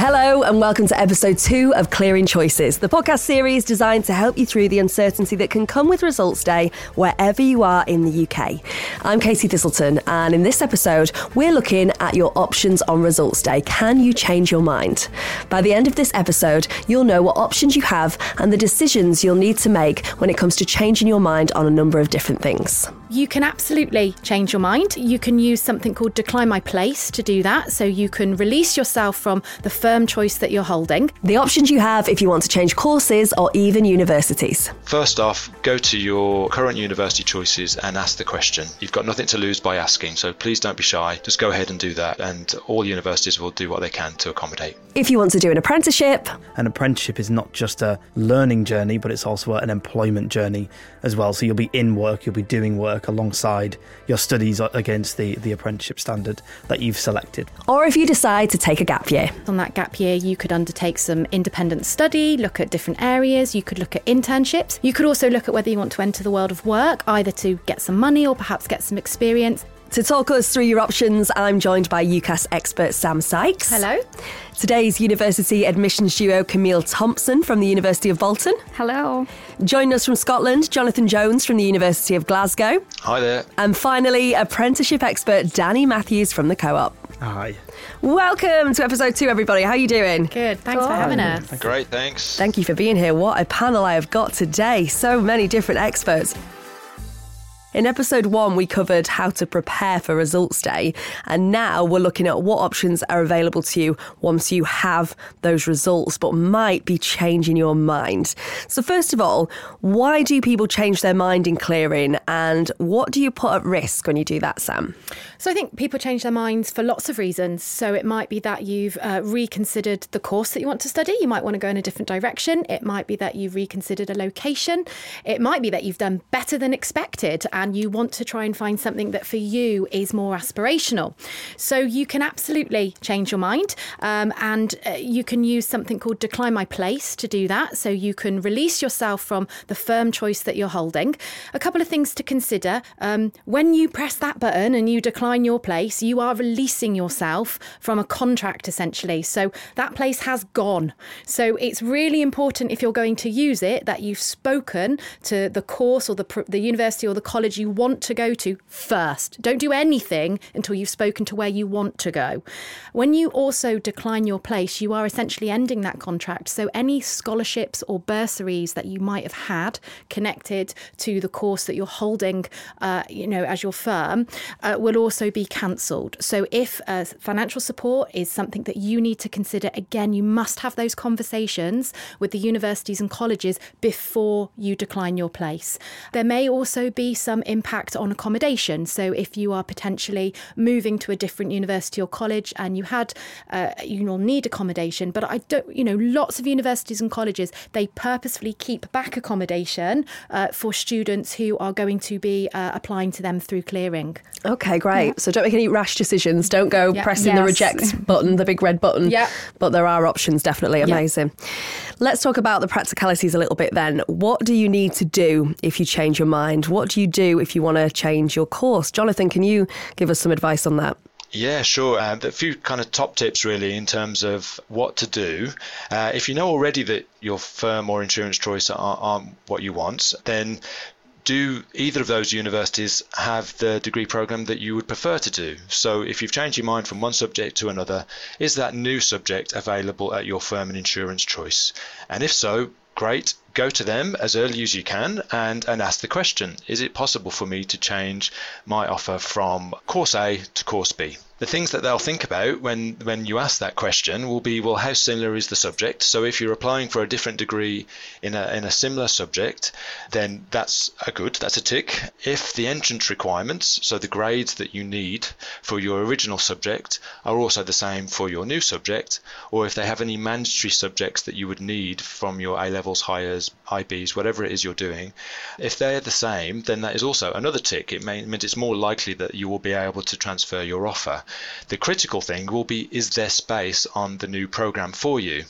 [0.00, 4.38] Hello, and welcome to episode two of Clearing Choices, the podcast series designed to help
[4.38, 8.22] you through the uncertainty that can come with results day wherever you are in the
[8.22, 8.60] UK.
[9.04, 13.60] I'm Katie Thistleton, and in this episode, we're looking at your options on results day.
[13.62, 15.08] Can you change your mind?
[15.48, 19.24] By the end of this episode, you'll know what options you have and the decisions
[19.24, 22.08] you'll need to make when it comes to changing your mind on a number of
[22.08, 22.88] different things.
[23.10, 24.96] You can absolutely change your mind.
[24.96, 27.72] You can use something called Decline My Place to do that.
[27.72, 31.10] So you can release yourself from the firm choice that you're holding.
[31.24, 34.70] The options you have if you want to change courses or even universities.
[34.84, 38.66] First off, go to your current university choices and ask the question.
[38.80, 41.18] You've got nothing to lose by asking, so please don't be shy.
[41.22, 44.30] Just go ahead and do that, and all universities will do what they can to
[44.30, 44.76] accommodate.
[44.94, 48.98] If you want to do an apprenticeship, An apprenticeship is not just a learning journey,
[48.98, 50.68] but it's also an employment journey
[51.04, 51.32] as well.
[51.32, 53.76] So you'll be in work, you'll be doing work alongside
[54.08, 57.48] your studies against the, the apprenticeship standard that you've selected.
[57.68, 59.30] or if you decide to take a gap year.
[59.46, 63.62] On that gap year, you could undertake some independent study, look at different areas, you
[63.62, 64.78] could look at internships.
[64.82, 67.30] You could also look at whether you want to enter the world of work, either
[67.32, 69.64] to get some money or perhaps get some experience.
[69.92, 73.70] To talk us through your options, I'm joined by UCAS expert Sam Sykes.
[73.70, 73.98] Hello.
[74.54, 78.52] Today's university admissions duo Kamile Thompson from the University of Bolton.
[78.74, 79.26] Hello.
[79.64, 82.82] Joining us from Scotland, Jonathan Jones from the University of Glasgow.
[83.00, 83.46] Hi there.
[83.56, 86.94] And finally, apprenticeship expert Danny Matthews from the Co-op.
[87.22, 87.56] Hi.
[88.02, 89.62] Welcome to episode two, everybody.
[89.62, 90.26] How are you doing?
[90.26, 90.60] Good.
[90.60, 91.50] Thanks for having us.
[91.60, 92.36] Great, thanks.
[92.36, 93.14] Thank you for being here.
[93.14, 94.86] What a panel I have got today.
[94.86, 96.34] So many different experts.
[97.74, 100.94] In episode one, we covered how to prepare for results day,
[101.26, 105.66] and now we're looking at what options are available to you once you have those
[105.66, 108.34] results, but might be changing your mind.
[108.68, 109.50] So, first of all,
[109.82, 114.06] why do people change their mind in clearing, and what do you put at risk
[114.06, 114.94] when you do that, Sam?
[115.40, 117.62] So I think people change their minds for lots of reasons.
[117.62, 121.14] So it might be that you've uh, reconsidered the course that you want to study.
[121.20, 122.66] You might want to go in a different direction.
[122.68, 124.84] It might be that you've reconsidered a location.
[125.24, 128.56] It might be that you've done better than expected and you want to try and
[128.56, 131.14] find something that for you is more aspirational.
[131.56, 136.18] So you can absolutely change your mind um, and uh, you can use something called
[136.18, 137.76] Decline My Place to do that.
[137.76, 141.14] So you can release yourself from the firm choice that you're holding.
[141.54, 142.82] A couple of things to consider.
[143.00, 147.58] Um, when you press that button and you decline your place, you are releasing yourself
[147.80, 149.22] from a contract essentially.
[149.22, 150.92] So that place has gone.
[151.24, 155.62] So it's really important if you're going to use it that you've spoken to the
[155.62, 159.40] course or the, the university or the college you want to go to first.
[159.40, 162.42] Don't do anything until you've spoken to where you want to go.
[162.92, 166.48] When you also decline your place, you are essentially ending that contract.
[166.48, 171.74] So any scholarships or bursaries that you might have had connected to the course that
[171.74, 172.44] you're holding,
[172.80, 174.26] uh, you know, as your firm,
[174.62, 176.16] uh, will also be cancelled.
[176.20, 180.60] So if uh, financial support is something that you need to consider, again, you must
[180.60, 185.78] have those conversations with the universities and colleges before you decline your place.
[186.12, 188.86] There may also be some impact on accommodation.
[188.86, 193.12] So if you are potentially moving to a different university or college and you had,
[193.50, 197.52] uh, you will need accommodation, but I don't, you know, lots of universities and colleges,
[197.72, 203.10] they purposefully keep back accommodation uh, for students who are going to be uh, applying
[203.12, 204.16] to them through clearing.
[204.44, 205.18] Okay, great.
[205.20, 206.48] So don't make any rash decisions.
[206.48, 207.02] Don't go Yeah.
[207.02, 209.10] pressing the reject button, the big red button.
[209.10, 209.28] Yeah.
[209.58, 210.80] But there are options, definitely.
[210.80, 211.32] Amazing.
[211.98, 214.02] Let's talk about the practicalities a little bit then.
[214.06, 216.66] What do you need to do if you change your mind?
[216.66, 218.90] What do you do if you want to change your course?
[218.90, 219.66] Jonathan, can you
[219.96, 220.96] give us some advice on that?
[221.30, 222.00] Yeah, sure.
[222.00, 225.50] Um, a few kind of top tips really in terms of what to do.
[225.90, 229.74] Uh, if you know already that your firm or insurance choice aren't, aren't what you
[229.74, 230.60] want, then
[231.24, 235.58] do either of those universities have the degree program that you would prefer to do?
[235.68, 238.06] So if you've changed your mind from one subject to another,
[238.38, 241.74] is that new subject available at your firm and insurance choice?
[242.08, 243.34] And if so, great.
[243.58, 246.94] Go to them as early as you can and, and ask the question Is it
[246.94, 248.30] possible for me to change
[248.64, 251.16] my offer from course A to course B?
[251.40, 254.74] The things that they'll think about when, when you ask that question will be well,
[254.74, 256.02] how similar is the subject?
[256.02, 257.86] So if you're applying for a different degree
[258.22, 259.70] in a, in a similar subject,
[260.10, 262.02] then that's a good, that's a tick.
[262.24, 265.28] If the entrance requirements, so the grades that you need
[265.62, 269.20] for your original subject, are also the same for your new subject,
[269.52, 273.02] or if they have any mandatory subjects that you would need from your A levels,
[273.02, 275.12] Highers, just IBs, whatever it is you're doing,
[275.58, 277.92] if they're the same, then that is also another tick.
[277.92, 281.22] It means it's more likely that you will be able to transfer your offer.
[281.68, 285.44] The critical thing will be is there space on the new program for you?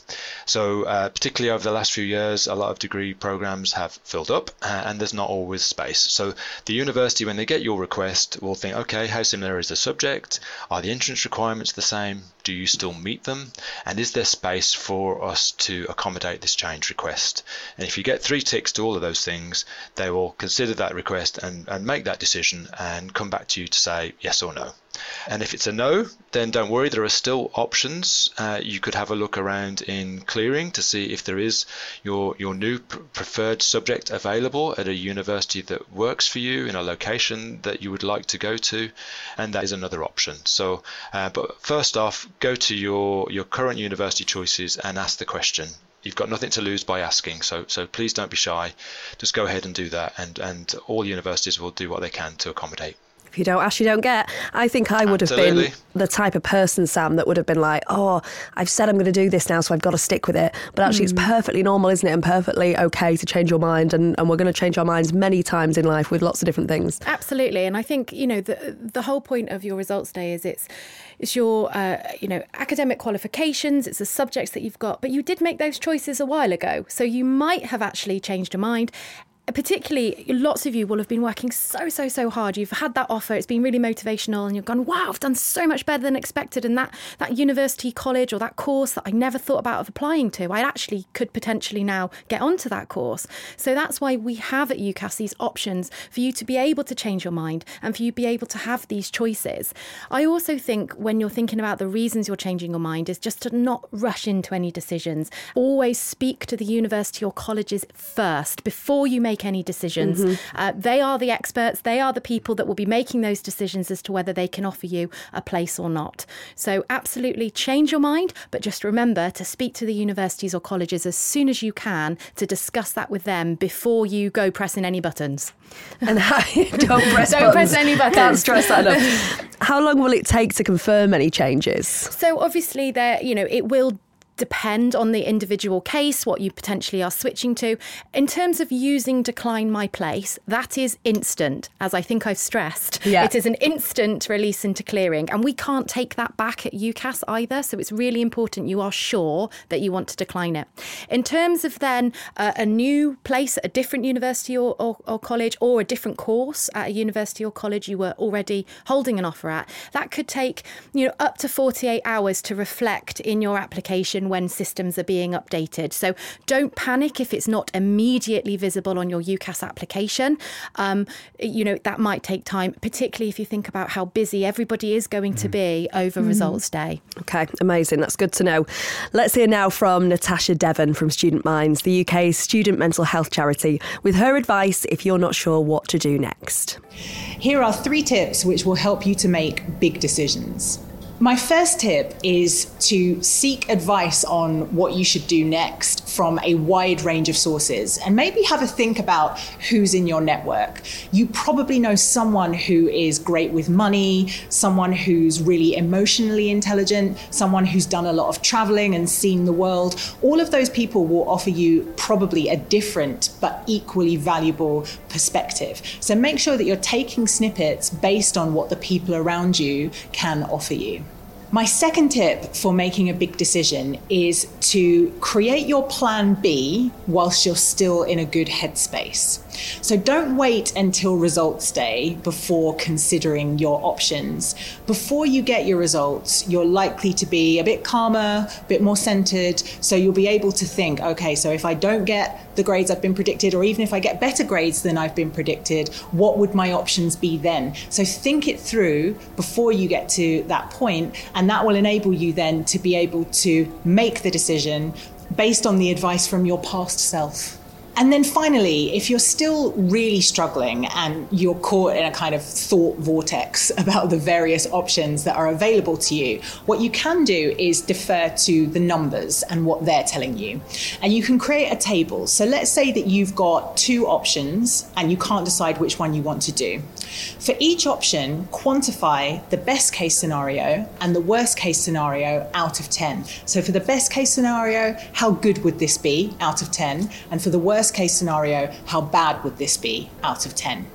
[0.45, 4.31] So, uh, particularly over the last few years, a lot of degree programs have filled
[4.31, 5.99] up uh, and there's not always space.
[5.99, 6.33] So,
[6.65, 10.39] the university, when they get your request, will think, okay, how similar is the subject?
[10.69, 12.23] Are the entrance requirements the same?
[12.43, 13.51] Do you still meet them?
[13.85, 17.43] And is there space for us to accommodate this change request?
[17.77, 19.65] And if you get three ticks to all of those things,
[19.95, 23.67] they will consider that request and, and make that decision and come back to you
[23.67, 24.71] to say yes or no.
[25.27, 28.31] And if it's a no, then don't worry, there are still options.
[28.37, 31.65] Uh, you could have a look around in clearing to see if there is
[32.03, 36.75] your, your new pr- preferred subject available at a university that works for you in
[36.75, 38.89] a location that you would like to go to,
[39.37, 40.35] and that is another option.
[40.45, 40.83] So,
[41.13, 45.69] uh, but first off, go to your, your current university choices and ask the question
[46.03, 47.41] you've got nothing to lose by asking.
[47.41, 48.73] So so please don't be shy.
[49.17, 52.35] Just go ahead and do that, and and all universities will do what they can
[52.37, 52.97] to accommodate.
[53.31, 54.29] If you don't ask, you don't get.
[54.53, 55.67] I think I would Absolutely.
[55.67, 58.21] have been the type of person, Sam, that would have been like, oh,
[58.55, 60.55] I've said I'm going to do this now, so I've got to stick with it.
[60.75, 62.11] But actually, it's perfectly normal, isn't it?
[62.11, 63.93] And perfectly okay to change your mind.
[63.93, 66.45] And, and we're going to change our minds many times in life with lots of
[66.45, 66.99] different things.
[67.05, 70.45] Absolutely, and I think you know the the whole point of your results day is
[70.45, 70.67] it's
[71.19, 75.21] it's your uh, you know academic qualifications, it's the subjects that you've got, but you
[75.21, 78.91] did make those choices a while ago, so you might have actually changed your mind.
[79.53, 82.57] Particularly, lots of you will have been working so, so, so hard.
[82.57, 85.65] You've had that offer, it's been really motivational, and you've gone, wow, I've done so
[85.65, 86.65] much better than expected.
[86.65, 90.29] And that, that university, college, or that course that I never thought about of applying
[90.31, 93.27] to, I actually could potentially now get onto that course.
[93.57, 96.95] So that's why we have at UCAS these options for you to be able to
[96.95, 99.73] change your mind and for you to be able to have these choices.
[100.11, 103.41] I also think when you're thinking about the reasons you're changing your mind is just
[103.43, 105.31] to not rush into any decisions.
[105.55, 110.39] Always speak to the university or colleges first before you make any decisions.
[110.55, 113.91] Uh, they are the experts, they are the people that will be making those decisions
[113.91, 116.25] as to whether they can offer you a place or not.
[116.55, 121.05] So, absolutely change your mind, but just remember to speak to the universities or colleges
[121.05, 124.99] as soon as you can to discuss that with them before you go pressing any
[124.99, 125.53] buttons.
[126.01, 128.15] And how, don't press Don't press any buttons.
[128.15, 129.45] Can't stress that enough.
[129.61, 131.87] How long will it take to confirm any changes?
[131.87, 133.99] So obviously there, you know, it will
[134.39, 137.77] depend on the individual case, what you potentially are switching to.
[138.13, 143.05] In terms of using Decline My Place, that is instant, as I think I've stressed.
[143.05, 143.25] Yeah.
[143.25, 147.23] It is an instant release into clearing, and we can't take that back at UCAS
[147.27, 147.61] either.
[147.61, 150.67] So it's really important you are sure that you want to decline it.
[151.09, 155.19] In terms of then uh, a new place at a different university or, or, or
[155.19, 159.25] college, or a different course at a university or college you were already holding an
[159.25, 160.63] offer at, that could take
[160.93, 165.31] you know up to 48 hours to reflect in your application when systems are being
[165.31, 165.93] updated.
[165.93, 166.13] So
[166.45, 170.37] don't panic if it's not immediately visible on your UCAS application.
[170.75, 171.07] Um,
[171.39, 175.07] you know that might take time, particularly if you think about how busy everybody is
[175.07, 177.01] going to be over results day.
[177.19, 177.99] Okay, amazing.
[177.99, 178.65] That's good to know.
[179.13, 183.81] Let's hear now from Natasha Devon from Student Minds, the UK's student mental health charity,
[184.03, 186.79] with her advice if you're not sure what to do next.
[186.91, 190.79] Here are three tips which will help you to make big decisions.
[191.21, 196.55] My first tip is to seek advice on what you should do next from a
[196.55, 199.37] wide range of sources and maybe have a think about
[199.69, 200.81] who's in your network.
[201.11, 207.65] You probably know someone who is great with money, someone who's really emotionally intelligent, someone
[207.65, 210.01] who's done a lot of traveling and seen the world.
[210.21, 215.81] All of those people will offer you probably a different but equally valuable perspective.
[215.99, 220.43] So make sure that you're taking snippets based on what the people around you can
[220.43, 221.03] offer you.
[221.51, 227.43] My second tip for making a big decision is to create your plan B whilst
[227.43, 229.39] you're still in a good headspace.
[229.81, 234.55] So don't wait until results day before considering your options.
[234.87, 238.97] Before you get your results, you're likely to be a bit calmer, a bit more
[238.97, 239.59] centered.
[239.81, 243.01] So you'll be able to think, okay, so if I don't get the grades I've
[243.01, 246.53] been predicted, or even if I get better grades than I've been predicted, what would
[246.53, 247.75] my options be then?
[247.89, 252.33] So think it through before you get to that point, and that will enable you
[252.33, 254.93] then to be able to make the decision
[255.35, 257.58] based on the advice from your past self.
[257.99, 262.41] And then finally, if you're still really struggling and you're caught in a kind of
[262.41, 267.53] thought vortex about the various options that are available to you, what you can do
[267.59, 270.61] is defer to the numbers and what they're telling you.
[271.01, 272.25] And you can create a table.
[272.27, 276.21] So let's say that you've got two options and you can't decide which one you
[276.21, 276.81] want to do.
[277.39, 282.89] For each option, quantify the best case scenario and the worst case scenario out of
[282.89, 283.25] 10.
[283.45, 287.09] So for the best case scenario, how good would this be out of 10?
[287.31, 290.85] And for the worst worst case scenario, how bad would this be out of 10?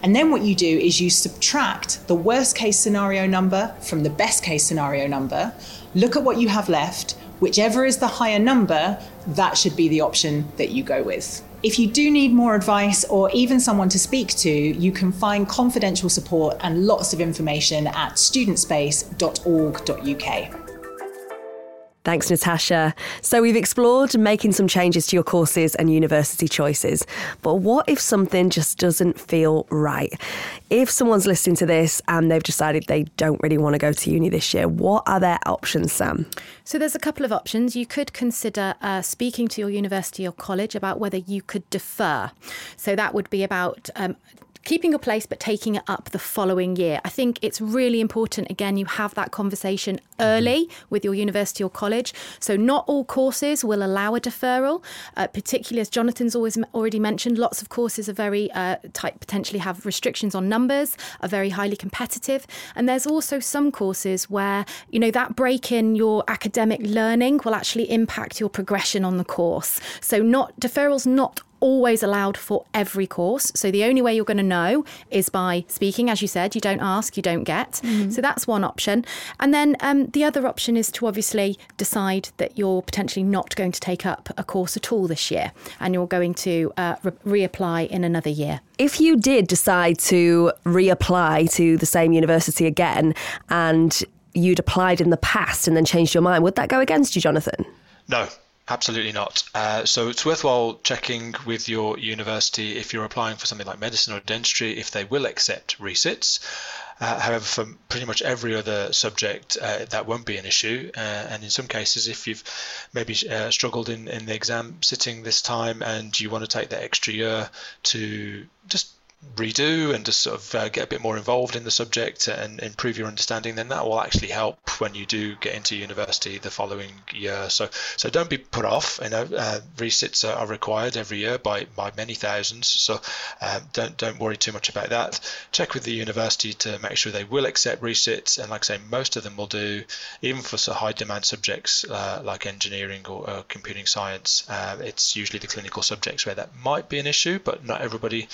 [0.00, 4.10] And then what you do is you subtract the worst case scenario number from the
[4.10, 5.52] best case scenario number,
[5.96, 10.00] look at what you have left, whichever is the higher number, that should be the
[10.00, 11.42] option that you go with.
[11.64, 15.48] If you do need more advice or even someone to speak to, you can find
[15.48, 20.65] confidential support and lots of information at studentspace.org.uk.
[22.06, 22.94] Thanks, Natasha.
[23.20, 27.04] So, we've explored making some changes to your courses and university choices.
[27.42, 30.14] But what if something just doesn't feel right?
[30.70, 34.10] If someone's listening to this and they've decided they don't really want to go to
[34.12, 36.26] uni this year, what are their options, Sam?
[36.62, 37.74] So, there's a couple of options.
[37.74, 42.30] You could consider uh, speaking to your university or college about whether you could defer.
[42.76, 44.14] So, that would be about um,
[44.66, 47.00] keeping your place but taking it up the following year.
[47.04, 51.70] I think it's really important, again, you have that conversation early with your university or
[51.70, 52.12] college.
[52.40, 54.82] So, not all courses will allow a deferral,
[55.16, 59.60] uh, particularly as Jonathan's always already mentioned, lots of courses are very uh, tight, potentially
[59.60, 62.46] have restrictions on numbers, are very highly competitive.
[62.74, 67.54] And there's also some courses where, you know, that break in your academic learning will
[67.54, 69.80] actually impact your progression on the course.
[70.00, 73.50] So, not deferrals not always allowed for every course.
[73.56, 76.08] So the only way you're going to know is by speaking.
[76.08, 77.72] As you said, you don't ask, you don't get.
[77.82, 78.10] Mm-hmm.
[78.10, 79.04] So that's one option.
[79.40, 83.72] And then um, the other option is to obviously decide that you're potentially not going
[83.72, 87.48] to take up a course at all this year and you're going to uh, re-
[87.48, 88.60] reapply in another year.
[88.78, 93.12] If you did decide to reapply to the same university again
[93.48, 94.04] and
[94.34, 97.22] you'd applied in the past and then changed your mind, would that go against you,
[97.22, 97.64] Jonathan?
[98.08, 98.28] No,
[98.68, 99.44] Absolutely not.
[99.54, 104.12] Uh, so it's worthwhile checking with your university if you're applying for something like medicine
[104.12, 106.40] or dentistry if they will accept resits.
[106.98, 110.90] Uh, however, for pretty much every other subject, uh, that won't be an issue.
[110.96, 112.42] Uh, and in some cases, if you've
[112.92, 116.70] maybe uh, struggled in, in the exam sitting this time and you want to take
[116.70, 117.48] that extra year
[117.84, 118.95] to just
[119.36, 122.60] redo and just sort of uh, get a bit more involved in the subject and
[122.60, 126.50] improve your understanding, then that will actually help when you do get into university the
[126.50, 127.48] following year.
[127.50, 128.98] So, so don't be put off.
[129.02, 132.68] You know, uh, resits are, required every year by, by many thousands.
[132.68, 133.00] So,
[133.40, 135.20] um, don't don't worry too much about that.
[135.50, 138.80] Check with the university to make sure they will accept resits, and like I say,
[138.90, 139.82] most of them will do,
[140.22, 144.48] even for so high demand subjects uh, like engineering or uh, computing science.
[144.48, 148.28] Uh, it's usually the clinical subjects where that might be an issue, but not everybody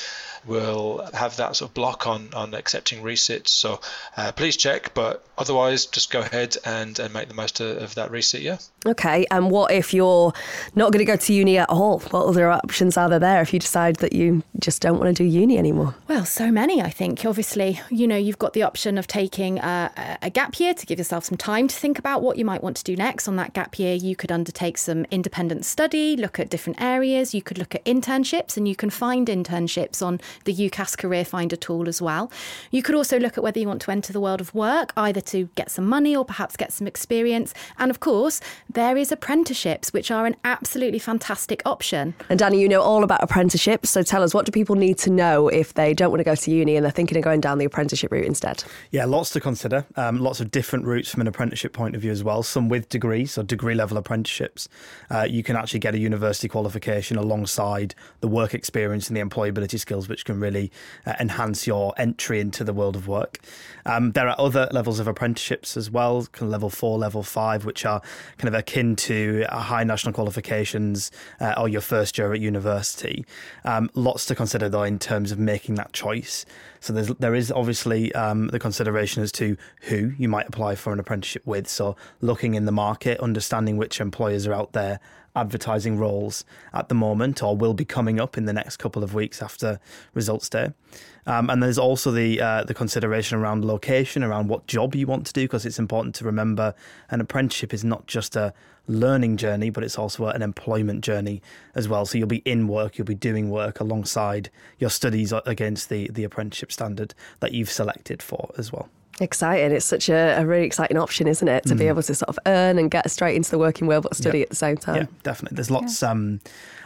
[0.45, 3.51] will will have that sort of block on, on accepting resits.
[3.51, 3.81] So
[4.17, 7.95] uh, please check, but otherwise just go ahead and, and make the most of, of
[7.95, 8.59] that resit year.
[8.87, 10.33] Okay, and what if you're
[10.75, 12.01] not going to go to uni at all?
[12.01, 15.23] What other options are there there if you decide that you just don't want to
[15.23, 15.95] do uni anymore?
[16.09, 17.25] Well, so many, I think.
[17.25, 20.99] Obviously, you know, you've got the option of taking a, a gap year to give
[20.99, 23.29] yourself some time to think about what you might want to do next.
[23.29, 27.35] On that gap year, you could undertake some independent study, look at different areas.
[27.35, 31.57] You could look at internships, and you can find internships on the UCAS Career Finder
[31.57, 32.31] tool as well.
[32.71, 35.21] You could also look at whether you want to enter the world of work, either
[35.23, 37.55] to get some money or perhaps get some experience.
[37.79, 38.41] And of course,
[38.71, 42.15] there is apprenticeships, which are an absolutely fantastic option.
[42.29, 43.91] And Danny, you know all about apprenticeships.
[43.91, 46.35] So tell us, what do people need to know if they don't want to go
[46.35, 48.65] to uni and they're thinking of going down the apprenticeship route instead?
[48.91, 49.87] Yeah, lots to consider.
[49.97, 52.43] Um, lots of different routes from an apprenticeship point of view as well.
[52.43, 54.69] Some with degrees, or degree level apprenticeships.
[55.11, 59.79] Uh, you can actually get a university qualification alongside the work experience and the employability
[59.79, 60.52] skills, which can really
[61.07, 63.39] uh, enhance your entry into the world of work.
[63.87, 67.65] Um, there are other levels of apprenticeships as well, kind of level four, level five,
[67.65, 68.01] which are
[68.39, 73.25] kind of akin to high national qualifications uh, or your first year at university.
[73.65, 76.45] Um, lots to consider though in terms of making that choice.
[76.83, 80.93] So there's there is obviously um, the consideration as to who you might apply for
[80.93, 81.69] an apprenticeship with.
[81.69, 84.99] So looking in the market, understanding which employers are out there
[85.35, 89.15] advertising roles at the moment or will be coming up in the next couple of
[89.15, 89.81] weeks after
[90.13, 90.73] results day.
[91.25, 95.25] Um, and there's also the uh, the consideration around location, around what job you want
[95.27, 96.75] to do, because it's important to remember
[97.11, 98.53] an apprenticeship is not just a
[98.87, 101.41] learning journey, but it's also an employment journey
[101.75, 102.05] as well.
[102.05, 106.25] So you'll be in work, you'll be doing work alongside your studies against the the
[106.25, 108.89] apprenticeship standard that you've selected for as well.
[109.21, 109.73] Exciting.
[109.73, 111.65] It's such a, a, really exciting option, isn't it?
[111.65, 111.79] To mm.
[111.79, 114.43] be able to sort of earn and get straight into the working world but study
[114.43, 114.97] at the same time.
[114.97, 115.57] Yeah, definitely.
[115.57, 116.11] There's lots yeah.
[116.11, 116.41] um,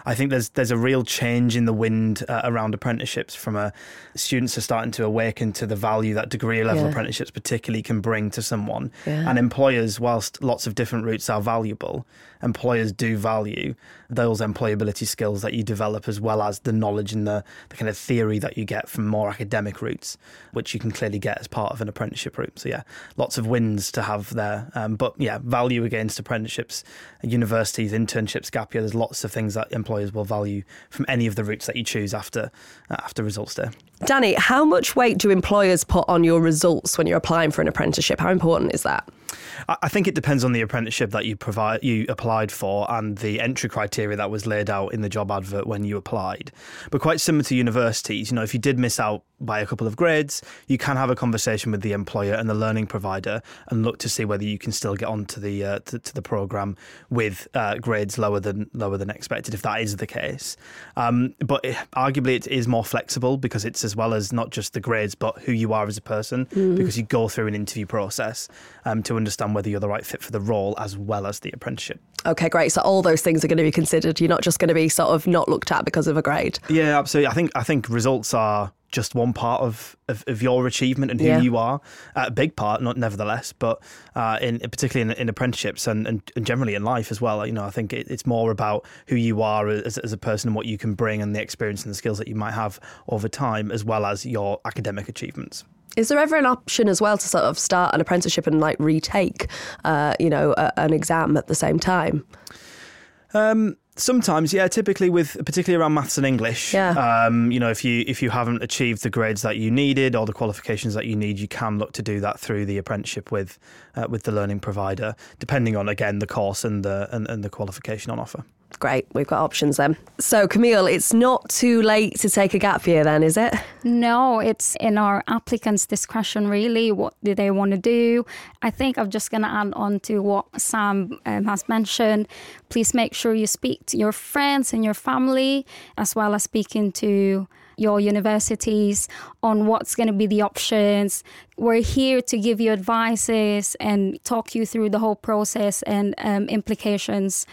[0.06, 3.34] I think there's there's a real change in the wind uh, around apprenticeships.
[3.34, 3.72] From a
[4.14, 6.90] students are starting to awaken to the value that degree level yeah.
[6.90, 9.28] apprenticeships particularly can bring to someone, yeah.
[9.28, 12.06] and employers, whilst lots of different routes are valuable,
[12.42, 13.74] employers do value
[14.08, 17.88] those employability skills that you develop as well as the knowledge and the, the kind
[17.88, 20.16] of theory that you get from more academic routes,
[20.52, 22.58] which you can clearly get as part of an apprenticeship route.
[22.58, 22.82] So yeah,
[23.16, 24.70] lots of wins to have there.
[24.74, 26.84] Um, but yeah, value against apprenticeships,
[27.22, 28.82] universities, internships, gap year.
[28.82, 31.84] There's lots of things that employers will value from any of the routes that you
[31.84, 32.50] choose after
[32.90, 33.68] uh, after results day.
[34.04, 37.68] Danny, how much weight do employers put on your results when you're applying for an
[37.68, 38.20] apprenticeship?
[38.20, 39.08] How important is that?
[39.68, 43.40] I think it depends on the apprenticeship that you provide you applied for and the
[43.40, 46.52] entry criteria that was laid out in the job advert when you applied.
[46.90, 49.86] But quite similar to universities, you know, if you did miss out by a couple
[49.86, 53.84] of grades, you can have a conversation with the employer and the learning provider and
[53.84, 56.76] look to see whether you can still get onto the uh, to, to, the program
[57.10, 60.56] with uh, grades lower than lower than expected if that is the case.
[60.96, 64.72] Um, but it, arguably, it is more flexible because it's as well as not just
[64.72, 66.76] the grades but who you are as a person mm.
[66.76, 68.48] because you go through an interview process
[68.86, 71.50] um, to understand whether you're the right fit for the role as well as the
[71.52, 72.00] apprenticeship.
[72.24, 72.70] Okay, great.
[72.70, 74.20] So all those things are going to be considered.
[74.20, 76.58] You're not just going to be sort of not looked at because of a grade.
[76.68, 77.28] Yeah, absolutely.
[77.28, 81.20] I think I think results are just one part of, of, of your achievement and
[81.20, 81.40] who yeah.
[81.40, 81.80] you are.
[82.14, 83.82] Uh, a big part, not nevertheless, but
[84.14, 87.46] uh, in particularly in, in apprenticeships and, and, and, generally in life as well.
[87.46, 90.48] You know, I think it, it's more about who you are as, as a person
[90.48, 92.80] and what you can bring and the experience and the skills that you might have
[93.08, 95.64] over time, as well as your academic achievements.
[95.96, 98.76] Is there ever an option as well to sort of start an apprenticeship and like
[98.78, 99.48] retake,
[99.84, 102.24] uh, you know, a, an exam at the same time?
[103.32, 104.68] Um, Sometimes, yeah.
[104.68, 106.90] Typically, with particularly around maths and English, yeah.
[106.90, 110.26] Um, you know, if you if you haven't achieved the grades that you needed or
[110.26, 113.58] the qualifications that you need, you can look to do that through the apprenticeship with
[113.94, 117.50] uh, with the learning provider, depending on again the course and the and, and the
[117.50, 118.44] qualification on offer.
[118.78, 119.96] Great, we've got options then.
[120.18, 123.54] So, Kamile, it's not too late to take a gap year, then, is it?
[123.84, 126.92] No, it's in our applicants' discretion, really.
[126.92, 128.26] What do they want to do?
[128.62, 132.28] I think I'm just going to add on to what Sam um, has mentioned.
[132.68, 135.64] Please make sure you speak to your friends and your family,
[135.96, 139.06] as well as speaking to your universities
[139.42, 141.22] on what's going to be the options.
[141.56, 146.48] We're here to give you advices and talk you through the whole process and um,
[146.48, 147.46] implications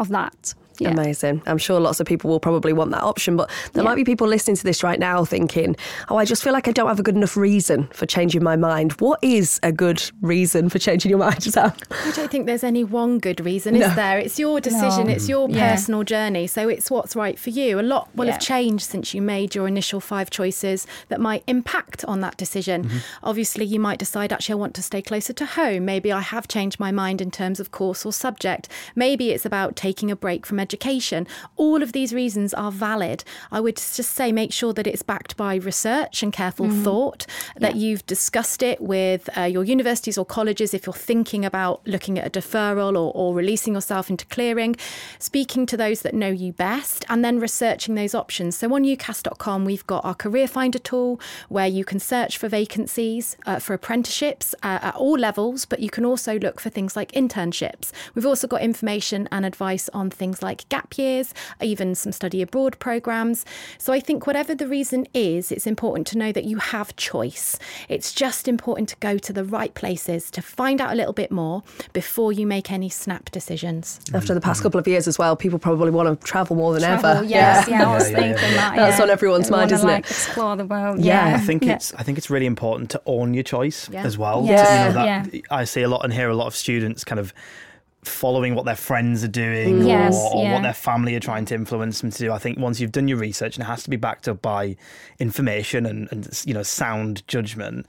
[0.00, 0.54] of that.
[0.80, 0.90] Yeah.
[0.90, 1.42] Amazing.
[1.46, 3.88] I'm sure lots of people will probably want that option, but there yeah.
[3.90, 5.76] might be people listening to this right now thinking,
[6.08, 8.56] oh, I just feel like I don't have a good enough reason for changing my
[8.56, 8.92] mind.
[8.92, 11.72] What is a good reason for changing your mind, Sam?
[11.90, 14.18] I don't think there's any one good reason, is there?
[14.18, 15.12] It's your decision, no.
[15.12, 15.72] it's your yeah.
[15.72, 16.46] personal journey.
[16.46, 17.78] So it's what's right for you.
[17.78, 22.06] A lot will have changed since you made your initial five choices that might impact
[22.06, 22.84] on that decision.
[22.84, 22.98] Mm-hmm.
[23.22, 25.84] Obviously, you might decide, actually, I want to stay closer to home.
[25.84, 28.68] Maybe I have changed my mind in terms of course or subject.
[28.94, 31.26] Maybe it's about taking a break from education education.
[31.56, 33.24] All of these reasons are valid.
[33.50, 36.84] I would just say make sure that it's backed by research and careful mm.
[36.84, 37.82] thought, that yeah.
[37.82, 42.24] you've discussed it with uh, your universities or colleges if you're thinking about looking at
[42.26, 44.76] a deferral or, or releasing yourself into clearing,
[45.18, 48.56] speaking to those that know you best, and then researching those options.
[48.56, 53.36] So on UCAS.com, we've got our Career Finder tool where you can search for vacancies
[53.44, 57.10] uh, for apprenticeships uh, at all levels, but you can also look for things like
[57.12, 57.90] internships.
[58.14, 61.32] We've also got information and advice on things like like gap years,
[61.62, 63.44] even some study abroad programs.
[63.78, 67.56] So I think whatever the reason is, it's important to know that you have choice.
[67.88, 71.30] It's just important to go to the right places to find out a little bit
[71.30, 74.00] more before you make any snap decisions.
[74.00, 74.16] Mm-hmm.
[74.16, 76.82] After the past couple of years as well, people probably want to travel more than
[76.82, 77.24] travel, ever.
[77.24, 78.74] Yes, yeah, yeah I was thinking that.
[78.74, 80.10] That's on everyone's mind, isn't like, it?
[80.10, 80.98] Explore the world.
[80.98, 81.36] Yeah, yeah.
[81.36, 84.44] I think it's I think it's really important to own your choice as well.
[84.44, 85.40] Yeah, to, you know, that, yeah.
[85.50, 87.32] I see a lot and hear a lot of students kind of
[88.02, 89.86] following what their friends are doing mm.
[89.86, 90.54] yes, or, or yeah.
[90.54, 92.32] what their family are trying to influence them to do.
[92.32, 94.76] I think once you've done your research, and it has to be backed up by
[95.18, 97.86] information and, and you know sound judgment,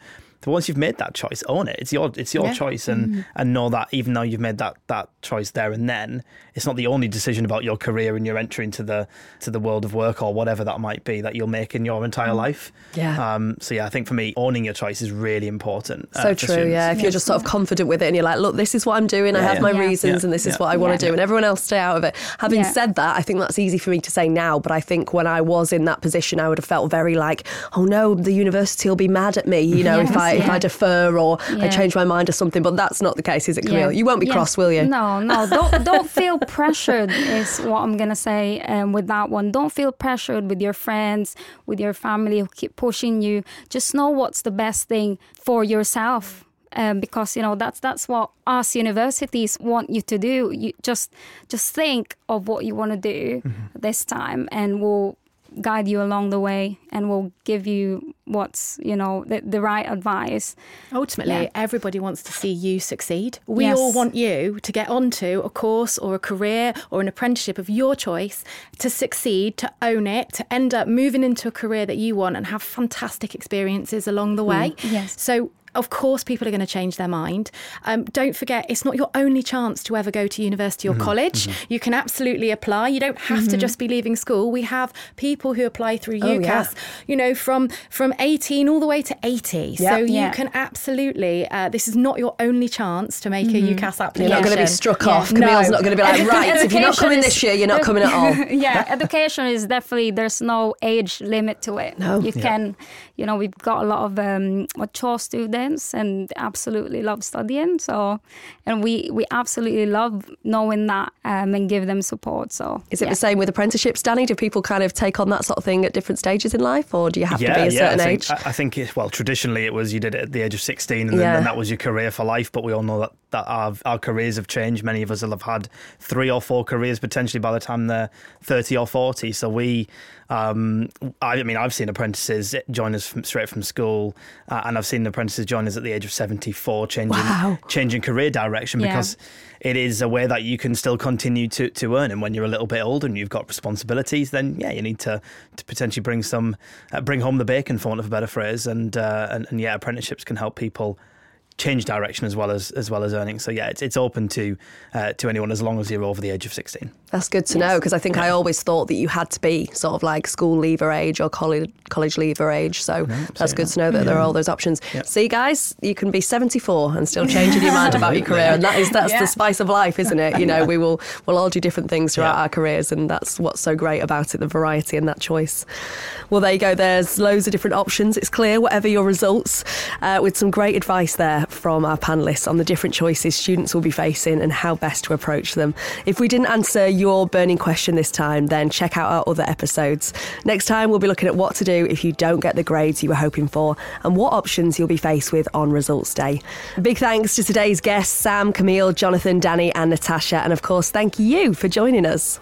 [0.49, 1.75] once you've made that choice, own it.
[1.77, 2.53] It's your it's your yeah.
[2.53, 3.21] choice, and mm-hmm.
[3.35, 6.23] and know that even though you've made that that choice there and then,
[6.55, 9.07] it's not the only decision about your career and your entry into the
[9.41, 12.03] to the world of work or whatever that might be that you'll make in your
[12.03, 12.37] entire mm.
[12.37, 12.71] life.
[12.95, 13.35] Yeah.
[13.35, 13.57] Um.
[13.61, 16.09] So yeah, I think for me, owning your choice is really important.
[16.15, 16.47] Uh, so true.
[16.47, 16.71] Students.
[16.71, 16.91] Yeah.
[16.91, 18.97] If you're just sort of confident with it and you're like, look, this is what
[18.97, 19.35] I'm doing.
[19.35, 19.61] Yeah, I have yeah.
[19.61, 21.97] my reasons, and this is what I want to do, and everyone else stay out
[21.97, 22.15] of it.
[22.39, 25.13] Having said that, I think that's easy for me to say now, but I think
[25.13, 28.31] when I was in that position, I would have felt very like, oh no, the
[28.31, 29.61] university will be mad at me.
[29.61, 31.65] You know, yes, if I if I defer or yeah.
[31.65, 32.63] I change my mind or something.
[32.63, 33.79] But that's not the case, is it, Kamile?
[33.79, 33.89] Yeah.
[33.89, 34.83] You won't be cross, will you?
[34.85, 35.47] No, no.
[35.47, 37.11] Don't don't feel pressured.
[37.11, 39.51] Is what I'm gonna say um, with that one.
[39.51, 43.43] Don't feel pressured with your friends, with your family who keep pushing you.
[43.69, 46.45] Just know what's the best thing for yourself.
[46.73, 50.51] Um, because you know that's that's what us universities want you to do.
[50.51, 51.11] You just
[51.49, 53.77] just think of what you want to do mm-hmm.
[53.77, 55.17] this time, and we'll
[55.59, 59.89] guide you along the way and will give you what's you know the, the right
[59.89, 60.55] advice
[60.93, 61.49] ultimately yeah.
[61.53, 63.77] everybody wants to see you succeed we yes.
[63.77, 67.69] all want you to get onto a course or a career or an apprenticeship of
[67.69, 68.45] your choice
[68.77, 72.37] to succeed to own it to end up moving into a career that you want
[72.37, 74.91] and have fantastic experiences along the way mm.
[74.91, 77.51] yes so of course, people are going to change their mind.
[77.85, 81.03] Um, don't forget, it's not your only chance to ever go to university or mm-hmm,
[81.03, 81.47] college.
[81.47, 81.73] Mm-hmm.
[81.73, 82.89] You can absolutely apply.
[82.89, 83.47] You don't have mm-hmm.
[83.49, 84.51] to just be leaving school.
[84.51, 86.81] We have people who apply through oh, UCAS, yeah.
[87.07, 89.57] you know, from from 18 all the way to 80.
[89.57, 89.77] Yep.
[89.77, 90.31] So you yeah.
[90.31, 91.49] can absolutely.
[91.49, 93.75] Uh, this is not your only chance to make a mm-hmm.
[93.75, 94.29] UCAS application.
[94.29, 95.11] You're not going to be struck yeah.
[95.11, 95.29] off.
[95.29, 95.77] Kamile's no.
[95.77, 97.81] not going to be like, right, if you're not coming is, this year, you're not
[97.81, 98.33] coming at all.
[98.49, 101.97] yeah, education is definitely there's no age limit to it.
[101.97, 102.75] No, you can,
[103.15, 105.19] you know, we've got a lot of um, mature
[105.61, 107.79] students and absolutely love studying.
[107.79, 108.19] So,
[108.65, 112.51] and we we absolutely love knowing that um, and give them support.
[112.51, 113.11] So, is it yeah.
[113.11, 114.25] the same with apprenticeships, Danny?
[114.25, 116.93] Do people kind of take on that sort of thing at different stages in life,
[116.93, 118.31] or do you have yeah, to be a certain I think, age?
[118.45, 121.09] I think it, well, traditionally it was you did it at the age of sixteen,
[121.09, 122.51] and then, then that was your career for life.
[122.51, 124.83] But we all know that that our, our careers have changed.
[124.83, 125.67] Many of us will have had
[125.99, 128.09] three or four careers potentially by the time they're
[128.43, 129.31] 30 or 40.
[129.31, 129.87] So we,
[130.29, 130.89] um,
[131.21, 134.15] I, I, mean, I've seen apprentices join us from, straight from school,
[134.49, 137.57] uh, and I've seen apprentices join us at the age of 74, changing, wow.
[137.67, 138.87] changing career direction yeah.
[138.87, 139.17] because
[139.59, 142.11] it is a way that you can still continue to, to earn.
[142.11, 144.99] And when you're a little bit older and you've got responsibilities, then yeah, you need
[144.99, 145.21] to,
[145.55, 146.55] to potentially bring some,
[146.91, 148.67] uh, bring home the bacon, for want of a better phrase.
[148.67, 150.97] And, uh, and, and yeah, apprenticeships can help people
[151.61, 153.37] change direction as well as as well as earning.
[153.37, 154.57] So yeah, it's it's open to
[154.93, 156.89] uh, to anyone as long as you're over the age of 16.
[157.11, 157.69] That's good to yes.
[157.69, 158.25] know because I think yeah.
[158.25, 161.29] I always thought that you had to be sort of like school leaver age or
[161.29, 162.81] college college leaver age.
[162.81, 163.73] So no, that's good that.
[163.73, 164.03] to know that yeah.
[164.05, 164.81] there are all those options.
[164.93, 165.05] Yep.
[165.05, 168.63] See, guys, you can be 74 and still changing your mind about your career, and
[168.63, 169.19] that is that's yeah.
[169.19, 170.39] the spice of life, isn't it?
[170.39, 173.61] You know, we will we'll all do different things throughout our careers, and that's what's
[173.61, 175.65] so great about it, the variety and that choice.
[176.31, 176.73] Well, there you go.
[176.73, 178.17] There's loads of different options.
[178.17, 179.63] It's clear, whatever your results,
[180.01, 183.81] uh, with some great advice there from our panelists on the different choices students will
[183.81, 185.73] be facing and how best to approach them.
[186.05, 190.13] If we didn't answer your burning question this time, then check out our other episodes.
[190.45, 193.03] Next time, we'll be looking at what to do if you don't get the grades
[193.03, 196.41] you were hoping for and what options you'll be faced with on results day.
[196.81, 200.37] Big thanks to today's guests, Sam, Kamile, Jonathan, Danny, and Natasha.
[200.37, 202.39] And of course, thank you for joining us.